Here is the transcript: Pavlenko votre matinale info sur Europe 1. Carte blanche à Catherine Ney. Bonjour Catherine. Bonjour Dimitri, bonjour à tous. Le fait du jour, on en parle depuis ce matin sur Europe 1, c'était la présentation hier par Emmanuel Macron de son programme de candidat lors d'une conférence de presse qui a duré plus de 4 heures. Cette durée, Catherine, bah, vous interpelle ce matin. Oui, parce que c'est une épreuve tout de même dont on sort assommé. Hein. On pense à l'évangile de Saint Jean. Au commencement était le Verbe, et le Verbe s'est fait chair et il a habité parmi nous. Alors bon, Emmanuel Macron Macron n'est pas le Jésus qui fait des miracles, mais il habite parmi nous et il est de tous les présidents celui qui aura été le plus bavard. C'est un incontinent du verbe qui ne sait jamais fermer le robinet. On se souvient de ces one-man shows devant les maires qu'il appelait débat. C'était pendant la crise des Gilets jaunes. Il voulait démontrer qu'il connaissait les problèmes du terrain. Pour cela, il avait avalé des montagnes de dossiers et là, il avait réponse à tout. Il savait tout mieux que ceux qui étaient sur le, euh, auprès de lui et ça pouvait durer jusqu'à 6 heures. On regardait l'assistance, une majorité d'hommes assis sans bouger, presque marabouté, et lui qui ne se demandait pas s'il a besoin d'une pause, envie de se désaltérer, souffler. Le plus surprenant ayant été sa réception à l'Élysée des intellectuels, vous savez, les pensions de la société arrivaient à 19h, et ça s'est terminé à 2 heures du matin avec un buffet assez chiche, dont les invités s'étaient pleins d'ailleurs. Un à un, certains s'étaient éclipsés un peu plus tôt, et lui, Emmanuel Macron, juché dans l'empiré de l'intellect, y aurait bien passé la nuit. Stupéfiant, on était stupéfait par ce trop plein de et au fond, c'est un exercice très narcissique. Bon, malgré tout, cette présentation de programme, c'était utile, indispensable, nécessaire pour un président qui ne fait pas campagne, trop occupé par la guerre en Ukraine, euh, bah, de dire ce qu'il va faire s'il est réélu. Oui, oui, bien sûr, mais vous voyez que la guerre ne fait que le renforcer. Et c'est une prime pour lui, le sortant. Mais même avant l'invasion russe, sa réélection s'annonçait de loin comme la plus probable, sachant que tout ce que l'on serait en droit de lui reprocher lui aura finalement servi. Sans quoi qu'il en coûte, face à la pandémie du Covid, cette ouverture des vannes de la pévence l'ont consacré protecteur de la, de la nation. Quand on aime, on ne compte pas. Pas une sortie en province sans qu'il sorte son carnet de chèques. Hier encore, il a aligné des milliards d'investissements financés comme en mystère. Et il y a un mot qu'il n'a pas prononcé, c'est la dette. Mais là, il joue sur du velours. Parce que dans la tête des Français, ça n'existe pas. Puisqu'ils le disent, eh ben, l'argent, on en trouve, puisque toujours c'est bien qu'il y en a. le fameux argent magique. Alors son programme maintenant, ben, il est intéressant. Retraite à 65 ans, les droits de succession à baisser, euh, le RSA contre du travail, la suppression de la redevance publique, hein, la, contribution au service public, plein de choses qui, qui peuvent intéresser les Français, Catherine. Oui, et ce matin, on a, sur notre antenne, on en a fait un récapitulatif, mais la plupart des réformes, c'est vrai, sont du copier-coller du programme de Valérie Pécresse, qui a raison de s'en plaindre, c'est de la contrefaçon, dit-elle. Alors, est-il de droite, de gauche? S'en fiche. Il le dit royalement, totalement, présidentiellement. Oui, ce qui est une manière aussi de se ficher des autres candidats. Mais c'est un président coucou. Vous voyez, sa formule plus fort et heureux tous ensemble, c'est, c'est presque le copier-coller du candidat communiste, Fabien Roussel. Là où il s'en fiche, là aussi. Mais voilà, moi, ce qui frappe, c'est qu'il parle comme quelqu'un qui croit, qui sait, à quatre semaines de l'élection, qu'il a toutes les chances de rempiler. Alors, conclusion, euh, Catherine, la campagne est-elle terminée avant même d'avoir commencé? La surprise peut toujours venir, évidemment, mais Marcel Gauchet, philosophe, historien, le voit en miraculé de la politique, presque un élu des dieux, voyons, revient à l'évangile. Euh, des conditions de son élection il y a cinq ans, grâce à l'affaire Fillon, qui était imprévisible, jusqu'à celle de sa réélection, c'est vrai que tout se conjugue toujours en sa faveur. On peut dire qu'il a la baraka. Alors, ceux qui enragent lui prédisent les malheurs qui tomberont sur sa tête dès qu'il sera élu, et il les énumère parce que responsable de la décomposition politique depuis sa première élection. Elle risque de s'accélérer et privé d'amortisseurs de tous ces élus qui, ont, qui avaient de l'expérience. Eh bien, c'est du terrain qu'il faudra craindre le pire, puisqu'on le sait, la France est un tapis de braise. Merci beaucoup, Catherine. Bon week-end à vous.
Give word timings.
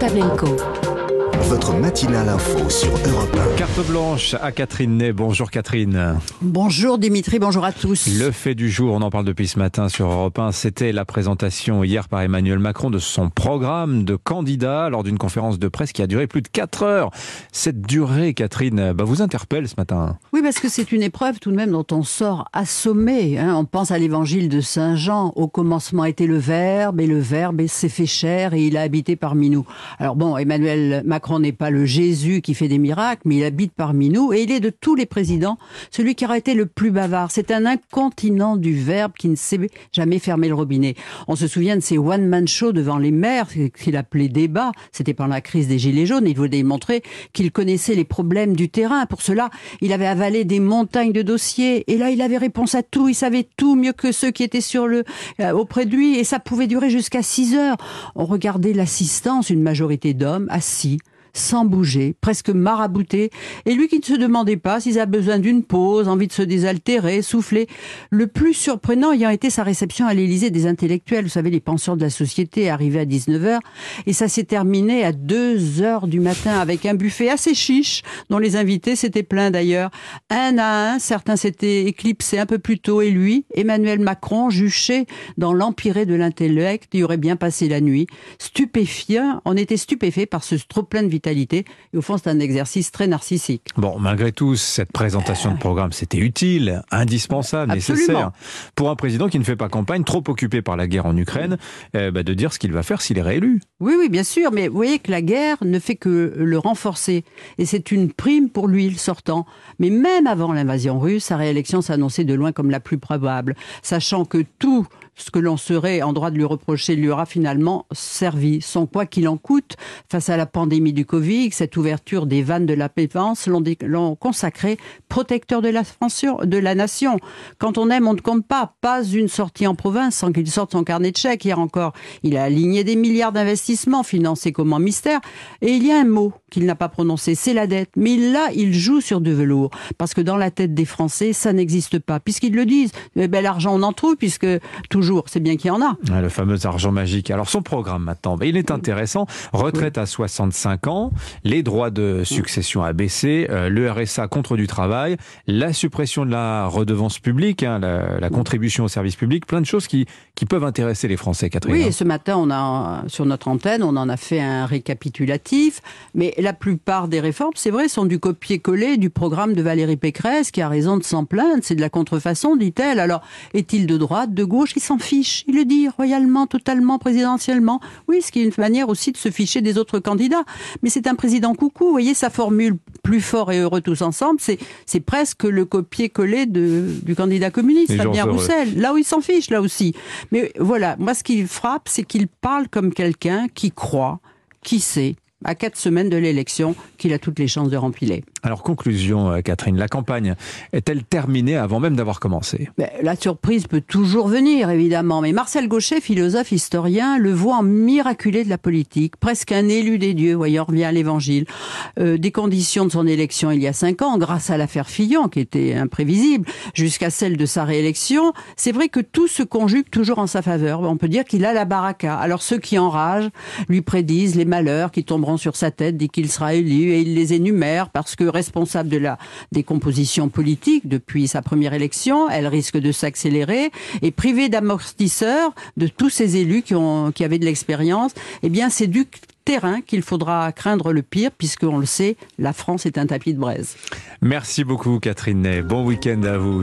Pavlenko 0.00 0.48
votre 1.50 1.74
matinale 1.74 2.28
info 2.28 2.70
sur 2.70 2.90
Europe 2.90 3.36
1. 3.54 3.56
Carte 3.56 3.86
blanche 3.88 4.34
à 4.40 4.52
Catherine 4.52 4.96
Ney. 4.96 5.12
Bonjour 5.12 5.50
Catherine. 5.50 6.16
Bonjour 6.40 6.96
Dimitri, 6.96 7.40
bonjour 7.40 7.64
à 7.64 7.72
tous. 7.72 8.06
Le 8.20 8.30
fait 8.30 8.54
du 8.54 8.70
jour, 8.70 8.94
on 8.94 9.02
en 9.02 9.10
parle 9.10 9.24
depuis 9.24 9.48
ce 9.48 9.58
matin 9.58 9.88
sur 9.88 10.08
Europe 10.08 10.38
1, 10.38 10.52
c'était 10.52 10.92
la 10.92 11.04
présentation 11.04 11.82
hier 11.82 12.08
par 12.08 12.20
Emmanuel 12.20 12.60
Macron 12.60 12.88
de 12.88 13.00
son 13.00 13.30
programme 13.30 14.04
de 14.04 14.14
candidat 14.14 14.90
lors 14.90 15.02
d'une 15.02 15.18
conférence 15.18 15.58
de 15.58 15.66
presse 15.66 15.90
qui 15.90 16.02
a 16.02 16.06
duré 16.06 16.28
plus 16.28 16.40
de 16.40 16.46
4 16.46 16.84
heures. 16.84 17.10
Cette 17.50 17.80
durée, 17.82 18.32
Catherine, 18.32 18.92
bah, 18.92 19.02
vous 19.02 19.20
interpelle 19.20 19.66
ce 19.66 19.74
matin. 19.76 20.18
Oui, 20.32 20.42
parce 20.42 20.60
que 20.60 20.68
c'est 20.68 20.92
une 20.92 21.02
épreuve 21.02 21.40
tout 21.40 21.50
de 21.50 21.56
même 21.56 21.72
dont 21.72 21.86
on 21.90 22.04
sort 22.04 22.48
assommé. 22.52 23.38
Hein. 23.38 23.56
On 23.56 23.64
pense 23.64 23.90
à 23.90 23.98
l'évangile 23.98 24.48
de 24.48 24.60
Saint 24.60 24.94
Jean. 24.94 25.32
Au 25.34 25.48
commencement 25.48 26.04
était 26.04 26.28
le 26.28 26.38
Verbe, 26.38 27.00
et 27.00 27.08
le 27.08 27.18
Verbe 27.18 27.66
s'est 27.66 27.88
fait 27.88 28.06
chair 28.06 28.54
et 28.54 28.62
il 28.62 28.76
a 28.76 28.82
habité 28.82 29.16
parmi 29.16 29.50
nous. 29.50 29.66
Alors 29.98 30.14
bon, 30.14 30.36
Emmanuel 30.36 31.02
Macron 31.04 31.39
Macron 31.39 31.39
n'est 31.40 31.52
pas 31.52 31.70
le 31.70 31.84
Jésus 31.84 32.40
qui 32.40 32.54
fait 32.54 32.68
des 32.68 32.78
miracles, 32.78 33.22
mais 33.24 33.36
il 33.36 33.44
habite 33.44 33.72
parmi 33.72 34.08
nous 34.08 34.32
et 34.32 34.42
il 34.42 34.52
est 34.52 34.60
de 34.60 34.70
tous 34.70 34.94
les 34.94 35.06
présidents 35.06 35.58
celui 35.90 36.14
qui 36.14 36.24
aura 36.24 36.38
été 36.38 36.54
le 36.54 36.66
plus 36.66 36.90
bavard. 36.90 37.30
C'est 37.30 37.50
un 37.50 37.66
incontinent 37.66 38.56
du 38.56 38.74
verbe 38.74 39.12
qui 39.18 39.28
ne 39.28 39.36
sait 39.36 39.58
jamais 39.92 40.18
fermer 40.18 40.48
le 40.48 40.54
robinet. 40.54 40.94
On 41.28 41.36
se 41.36 41.46
souvient 41.46 41.76
de 41.76 41.80
ces 41.80 41.98
one-man 41.98 42.46
shows 42.48 42.72
devant 42.72 42.98
les 42.98 43.10
maires 43.10 43.48
qu'il 43.48 43.96
appelait 43.96 44.28
débat. 44.28 44.72
C'était 44.92 45.14
pendant 45.14 45.34
la 45.34 45.40
crise 45.40 45.68
des 45.68 45.78
Gilets 45.78 46.06
jaunes. 46.06 46.26
Il 46.26 46.36
voulait 46.36 46.48
démontrer 46.48 47.02
qu'il 47.32 47.52
connaissait 47.52 47.94
les 47.94 48.04
problèmes 48.04 48.54
du 48.56 48.68
terrain. 48.68 49.06
Pour 49.06 49.22
cela, 49.22 49.50
il 49.80 49.92
avait 49.92 50.06
avalé 50.06 50.44
des 50.44 50.60
montagnes 50.60 51.12
de 51.12 51.22
dossiers 51.22 51.90
et 51.90 51.96
là, 51.96 52.10
il 52.10 52.22
avait 52.22 52.38
réponse 52.38 52.74
à 52.74 52.82
tout. 52.82 53.08
Il 53.08 53.14
savait 53.14 53.46
tout 53.56 53.76
mieux 53.76 53.92
que 53.92 54.12
ceux 54.12 54.30
qui 54.30 54.42
étaient 54.42 54.60
sur 54.60 54.86
le, 54.86 55.04
euh, 55.40 55.52
auprès 55.52 55.86
de 55.86 55.94
lui 55.94 56.18
et 56.18 56.24
ça 56.24 56.38
pouvait 56.38 56.66
durer 56.66 56.90
jusqu'à 56.90 57.22
6 57.22 57.54
heures. 57.54 57.76
On 58.14 58.24
regardait 58.24 58.72
l'assistance, 58.72 59.50
une 59.50 59.62
majorité 59.62 60.14
d'hommes 60.14 60.46
assis 60.50 60.98
sans 61.32 61.64
bouger, 61.64 62.14
presque 62.20 62.50
marabouté, 62.50 63.30
et 63.66 63.74
lui 63.74 63.88
qui 63.88 63.98
ne 63.98 64.04
se 64.04 64.14
demandait 64.14 64.56
pas 64.56 64.80
s'il 64.80 64.98
a 64.98 65.06
besoin 65.06 65.38
d'une 65.38 65.62
pause, 65.62 66.08
envie 66.08 66.26
de 66.26 66.32
se 66.32 66.42
désaltérer, 66.42 67.22
souffler. 67.22 67.66
Le 68.10 68.26
plus 68.26 68.54
surprenant 68.54 69.12
ayant 69.12 69.30
été 69.30 69.50
sa 69.50 69.62
réception 69.62 70.06
à 70.06 70.14
l'Élysée 70.14 70.50
des 70.50 70.66
intellectuels, 70.66 71.24
vous 71.24 71.30
savez, 71.30 71.50
les 71.50 71.60
pensions 71.60 71.96
de 71.96 72.02
la 72.02 72.10
société 72.10 72.70
arrivaient 72.70 73.00
à 73.00 73.04
19h, 73.04 73.58
et 74.06 74.12
ça 74.12 74.28
s'est 74.28 74.44
terminé 74.44 75.04
à 75.04 75.12
2 75.12 75.82
heures 75.82 76.06
du 76.06 76.20
matin 76.20 76.58
avec 76.58 76.86
un 76.86 76.94
buffet 76.94 77.28
assez 77.28 77.54
chiche, 77.54 78.02
dont 78.28 78.38
les 78.38 78.56
invités 78.56 78.96
s'étaient 78.96 79.22
pleins 79.22 79.50
d'ailleurs. 79.50 79.90
Un 80.30 80.58
à 80.58 80.92
un, 80.92 80.98
certains 80.98 81.36
s'étaient 81.36 81.84
éclipsés 81.84 82.38
un 82.38 82.46
peu 82.46 82.58
plus 82.58 82.78
tôt, 82.78 83.02
et 83.02 83.10
lui, 83.10 83.44
Emmanuel 83.54 84.00
Macron, 84.00 84.50
juché 84.50 85.06
dans 85.38 85.52
l'empiré 85.52 86.06
de 86.06 86.14
l'intellect, 86.14 86.94
y 86.94 87.02
aurait 87.02 87.16
bien 87.16 87.36
passé 87.36 87.68
la 87.68 87.80
nuit. 87.80 88.06
Stupéfiant, 88.38 89.40
on 89.44 89.56
était 89.56 89.76
stupéfait 89.76 90.26
par 90.26 90.44
ce 90.44 90.54
trop 90.54 90.82
plein 90.82 91.02
de 91.02 91.08
et 91.26 91.66
au 91.96 92.02
fond, 92.02 92.16
c'est 92.18 92.30
un 92.30 92.40
exercice 92.40 92.90
très 92.90 93.06
narcissique. 93.06 93.68
Bon, 93.76 93.98
malgré 93.98 94.32
tout, 94.32 94.56
cette 94.56 94.92
présentation 94.92 95.52
de 95.52 95.58
programme, 95.58 95.92
c'était 95.92 96.18
utile, 96.18 96.82
indispensable, 96.90 97.72
nécessaire 97.72 98.32
pour 98.74 98.90
un 98.90 98.96
président 98.96 99.28
qui 99.28 99.38
ne 99.38 99.44
fait 99.44 99.56
pas 99.56 99.68
campagne, 99.68 100.04
trop 100.04 100.22
occupé 100.28 100.62
par 100.62 100.76
la 100.76 100.86
guerre 100.86 101.06
en 101.06 101.16
Ukraine, 101.16 101.58
euh, 101.96 102.10
bah, 102.10 102.22
de 102.22 102.34
dire 102.34 102.52
ce 102.52 102.58
qu'il 102.58 102.72
va 102.72 102.82
faire 102.82 103.00
s'il 103.00 103.18
est 103.18 103.22
réélu. 103.22 103.60
Oui, 103.80 103.94
oui, 103.98 104.08
bien 104.08 104.24
sûr, 104.24 104.52
mais 104.52 104.68
vous 104.68 104.76
voyez 104.76 104.98
que 104.98 105.10
la 105.10 105.22
guerre 105.22 105.56
ne 105.62 105.78
fait 105.78 105.96
que 105.96 106.34
le 106.36 106.58
renforcer. 106.58 107.24
Et 107.58 107.66
c'est 107.66 107.92
une 107.92 108.12
prime 108.12 108.50
pour 108.50 108.68
lui, 108.68 108.88
le 108.88 108.96
sortant. 108.96 109.46
Mais 109.78 109.90
même 109.90 110.26
avant 110.26 110.52
l'invasion 110.52 110.98
russe, 110.98 111.24
sa 111.24 111.36
réélection 111.36 111.80
s'annonçait 111.82 112.24
de 112.24 112.34
loin 112.34 112.52
comme 112.52 112.70
la 112.70 112.80
plus 112.80 112.98
probable, 112.98 113.54
sachant 113.82 114.24
que 114.24 114.44
tout 114.58 114.86
ce 115.20 115.30
que 115.30 115.38
l'on 115.38 115.56
serait 115.56 116.02
en 116.02 116.12
droit 116.12 116.30
de 116.30 116.36
lui 116.36 116.44
reprocher 116.44 116.96
lui 116.96 117.10
aura 117.10 117.26
finalement 117.26 117.86
servi. 117.92 118.60
Sans 118.60 118.86
quoi 118.86 119.06
qu'il 119.06 119.28
en 119.28 119.36
coûte, 119.36 119.76
face 120.10 120.28
à 120.28 120.36
la 120.36 120.46
pandémie 120.46 120.92
du 120.92 121.04
Covid, 121.04 121.50
cette 121.52 121.76
ouverture 121.76 122.26
des 122.26 122.42
vannes 122.42 122.66
de 122.66 122.74
la 122.74 122.88
pévence 122.88 123.46
l'ont 123.46 124.16
consacré 124.16 124.78
protecteur 125.08 125.62
de 125.62 125.68
la, 125.68 125.82
de 125.82 126.58
la 126.58 126.74
nation. 126.74 127.18
Quand 127.58 127.78
on 127.78 127.90
aime, 127.90 128.08
on 128.08 128.14
ne 128.14 128.20
compte 128.20 128.46
pas. 128.46 128.74
Pas 128.80 129.04
une 129.04 129.28
sortie 129.28 129.66
en 129.66 129.74
province 129.74 130.16
sans 130.16 130.32
qu'il 130.32 130.50
sorte 130.50 130.72
son 130.72 130.84
carnet 130.84 131.12
de 131.12 131.16
chèques. 131.16 131.44
Hier 131.44 131.58
encore, 131.58 131.92
il 132.22 132.36
a 132.36 132.44
aligné 132.44 132.84
des 132.84 132.96
milliards 132.96 133.32
d'investissements 133.32 134.02
financés 134.02 134.52
comme 134.52 134.72
en 134.72 134.78
mystère. 134.78 135.20
Et 135.60 135.72
il 135.72 135.86
y 135.86 135.92
a 135.92 136.00
un 136.00 136.04
mot 136.04 136.32
qu'il 136.50 136.64
n'a 136.66 136.74
pas 136.74 136.88
prononcé, 136.88 137.34
c'est 137.34 137.54
la 137.54 137.66
dette. 137.66 137.90
Mais 137.96 138.16
là, 138.16 138.48
il 138.54 138.72
joue 138.72 139.00
sur 139.00 139.20
du 139.20 139.32
velours. 139.32 139.70
Parce 139.98 140.14
que 140.14 140.20
dans 140.20 140.36
la 140.36 140.50
tête 140.50 140.74
des 140.74 140.84
Français, 140.84 141.32
ça 141.32 141.52
n'existe 141.52 141.98
pas. 141.98 142.20
Puisqu'ils 142.20 142.54
le 142.54 142.66
disent, 142.66 142.92
eh 143.16 143.28
ben, 143.28 143.42
l'argent, 143.42 143.74
on 143.74 143.82
en 143.82 143.92
trouve, 143.92 144.16
puisque 144.16 144.46
toujours 144.88 145.09
c'est 145.26 145.40
bien 145.40 145.56
qu'il 145.56 145.68
y 145.68 145.70
en 145.70 145.82
a. 145.82 145.96
le 146.20 146.28
fameux 146.28 146.66
argent 146.66 146.92
magique. 146.92 147.30
Alors 147.30 147.48
son 147.48 147.62
programme 147.62 148.04
maintenant, 148.04 148.36
ben, 148.36 148.46
il 148.46 148.56
est 148.56 148.70
intéressant. 148.70 149.26
Retraite 149.52 149.98
à 149.98 150.06
65 150.06 150.86
ans, 150.86 151.12
les 151.44 151.62
droits 151.62 151.90
de 151.90 152.22
succession 152.24 152.82
à 152.82 152.92
baisser, 152.92 153.46
euh, 153.50 153.68
le 153.68 153.90
RSA 153.90 154.28
contre 154.28 154.56
du 154.56 154.66
travail, 154.66 155.16
la 155.46 155.72
suppression 155.72 156.24
de 156.24 156.30
la 156.30 156.66
redevance 156.66 157.18
publique, 157.18 157.62
hein, 157.62 157.78
la, 157.78 158.30
contribution 158.30 158.84
au 158.84 158.88
service 158.88 159.16
public, 159.16 159.46
plein 159.46 159.60
de 159.60 159.66
choses 159.66 159.86
qui, 159.86 160.06
qui 160.34 160.46
peuvent 160.46 160.64
intéresser 160.64 161.08
les 161.08 161.16
Français, 161.16 161.50
Catherine. 161.50 161.74
Oui, 161.74 161.82
et 161.82 161.92
ce 161.92 162.04
matin, 162.04 162.36
on 162.36 162.50
a, 162.50 163.04
sur 163.08 163.26
notre 163.26 163.48
antenne, 163.48 163.82
on 163.82 163.96
en 163.96 164.08
a 164.08 164.16
fait 164.16 164.40
un 164.40 164.66
récapitulatif, 164.66 165.80
mais 166.14 166.32
la 166.38 166.52
plupart 166.52 167.08
des 167.08 167.20
réformes, 167.20 167.52
c'est 167.56 167.70
vrai, 167.70 167.88
sont 167.88 168.04
du 168.04 168.18
copier-coller 168.18 168.96
du 168.96 169.10
programme 169.10 169.54
de 169.54 169.62
Valérie 169.62 169.96
Pécresse, 169.96 170.50
qui 170.50 170.62
a 170.62 170.68
raison 170.68 170.96
de 170.96 171.02
s'en 171.02 171.24
plaindre, 171.24 171.62
c'est 171.62 171.74
de 171.74 171.80
la 171.80 171.90
contrefaçon, 171.90 172.56
dit-elle. 172.56 173.00
Alors, 173.00 173.22
est-il 173.54 173.86
de 173.86 173.96
droite, 173.96 174.32
de 174.32 174.44
gauche? 174.44 174.74
S'en 174.90 174.98
fiche. 174.98 175.44
Il 175.46 175.54
le 175.54 175.64
dit 175.64 175.88
royalement, 175.88 176.46
totalement, 176.46 176.98
présidentiellement. 176.98 177.80
Oui, 178.08 178.22
ce 178.22 178.32
qui 178.32 178.40
est 178.40 178.44
une 178.44 178.52
manière 178.58 178.88
aussi 178.88 179.12
de 179.12 179.16
se 179.16 179.30
ficher 179.30 179.60
des 179.60 179.78
autres 179.78 180.00
candidats. 180.00 180.42
Mais 180.82 180.90
c'est 180.90 181.06
un 181.06 181.14
président 181.14 181.54
coucou. 181.54 181.84
Vous 181.84 181.92
voyez, 181.92 182.14
sa 182.14 182.28
formule 182.28 182.76
plus 183.02 183.20
fort 183.20 183.52
et 183.52 183.58
heureux 183.58 183.80
tous 183.80 184.02
ensemble, 184.02 184.40
c'est, 184.40 184.58
c'est 184.86 185.00
presque 185.00 185.44
le 185.44 185.64
copier-coller 185.64 186.46
du 186.46 187.14
candidat 187.16 187.50
communiste, 187.50 187.96
Fabien 187.96 188.24
Roussel. 188.24 188.80
Là 188.80 188.92
où 188.92 188.96
il 188.96 189.04
s'en 189.04 189.20
fiche, 189.20 189.50
là 189.50 189.60
aussi. 189.60 189.94
Mais 190.32 190.52
voilà, 190.58 190.96
moi, 190.98 191.14
ce 191.14 191.22
qui 191.22 191.44
frappe, 191.46 191.88
c'est 191.88 192.04
qu'il 192.04 192.26
parle 192.26 192.68
comme 192.68 192.92
quelqu'un 192.92 193.46
qui 193.48 193.70
croit, 193.70 194.20
qui 194.62 194.80
sait, 194.80 195.14
à 195.44 195.54
quatre 195.54 195.76
semaines 195.76 196.10
de 196.10 196.16
l'élection, 196.16 196.74
qu'il 196.98 197.12
a 197.12 197.18
toutes 197.18 197.38
les 197.38 197.48
chances 197.48 197.70
de 197.70 197.76
rempiler. 197.76 198.24
Alors, 198.42 198.62
conclusion, 198.62 199.30
euh, 199.30 199.40
Catherine, 199.40 199.76
la 199.76 199.88
campagne 199.88 200.34
est-elle 200.72 201.04
terminée 201.04 201.56
avant 201.56 201.80
même 201.80 201.96
d'avoir 201.96 202.20
commencé? 202.20 202.70
La 203.02 203.16
surprise 203.16 203.66
peut 203.66 203.82
toujours 203.82 204.28
venir, 204.28 204.70
évidemment, 204.70 205.20
mais 205.20 205.32
Marcel 205.32 205.68
Gauchet, 205.68 206.00
philosophe, 206.00 206.52
historien, 206.52 207.18
le 207.18 207.32
voit 207.32 207.56
en 207.56 207.62
miraculé 207.62 208.44
de 208.44 208.48
la 208.48 208.58
politique, 208.58 209.16
presque 209.16 209.52
un 209.52 209.68
élu 209.68 209.98
des 209.98 210.14
dieux, 210.14 210.34
voyons, 210.34 210.64
revient 210.64 210.84
à 210.84 210.92
l'évangile. 210.92 211.44
Euh, 211.98 212.16
des 212.16 212.30
conditions 212.30 212.86
de 212.86 212.90
son 212.90 213.06
élection 213.06 213.50
il 213.50 213.60
y 213.60 213.66
a 213.66 213.72
cinq 213.72 214.02
ans, 214.02 214.16
grâce 214.16 214.50
à 214.50 214.56
l'affaire 214.56 214.88
Fillon, 214.88 215.28
qui 215.28 215.40
était 215.40 215.74
imprévisible, 215.74 216.46
jusqu'à 216.74 217.10
celle 217.10 217.36
de 217.36 217.46
sa 217.46 217.64
réélection, 217.64 218.32
c'est 218.56 218.72
vrai 218.72 218.88
que 218.88 219.00
tout 219.00 219.28
se 219.28 219.42
conjugue 219.42 219.90
toujours 219.90 220.18
en 220.18 220.26
sa 220.26 220.40
faveur. 220.42 220.80
On 220.80 220.96
peut 220.96 221.08
dire 221.08 221.24
qu'il 221.24 221.44
a 221.44 221.52
la 221.52 221.64
baraka. 221.64 222.16
Alors, 222.16 222.42
ceux 222.42 222.58
qui 222.58 222.78
enragent 222.78 223.30
lui 223.68 223.82
prédisent 223.82 224.36
les 224.36 224.44
malheurs 224.44 224.90
qui 224.90 225.04
tomberont 225.04 225.36
sur 225.36 225.56
sa 225.56 225.70
tête 225.70 225.96
dès 225.96 226.08
qu'il 226.08 226.30
sera 226.30 226.54
élu, 226.54 226.92
et 226.92 227.00
il 227.00 227.14
les 227.14 227.34
énumère 227.34 227.90
parce 227.90 228.16
que 228.16 228.29
responsable 228.30 228.88
de 228.88 228.98
la 228.98 229.18
décomposition 229.52 230.28
politique 230.28 230.88
depuis 230.88 231.28
sa 231.28 231.42
première 231.42 231.74
élection. 231.74 232.28
Elle 232.28 232.46
risque 232.46 232.78
de 232.78 232.92
s'accélérer 232.92 233.70
et 234.02 234.10
privé 234.10 234.48
d'amortisseurs 234.48 235.54
de 235.76 235.86
tous 235.86 236.10
ces 236.10 236.36
élus 236.36 236.62
qui, 236.62 236.74
ont, 236.74 237.12
qui 237.12 237.24
avaient 237.24 237.38
de 237.38 237.44
l'expérience. 237.44 238.12
Eh 238.42 238.48
bien, 238.48 238.70
c'est 238.70 238.86
du 238.86 239.06
terrain 239.44 239.80
qu'il 239.80 240.02
faudra 240.02 240.52
craindre 240.52 240.92
le 240.92 241.02
pire, 241.02 241.30
puisqu'on 241.36 241.78
le 241.78 241.86
sait, 241.86 242.16
la 242.38 242.52
France 242.52 242.86
est 242.86 242.98
un 242.98 243.06
tapis 243.06 243.34
de 243.34 243.38
braise. 243.38 243.76
Merci 244.20 244.64
beaucoup, 244.64 244.98
Catherine. 245.00 245.62
Bon 245.62 245.84
week-end 245.84 246.22
à 246.24 246.36
vous. 246.38 246.58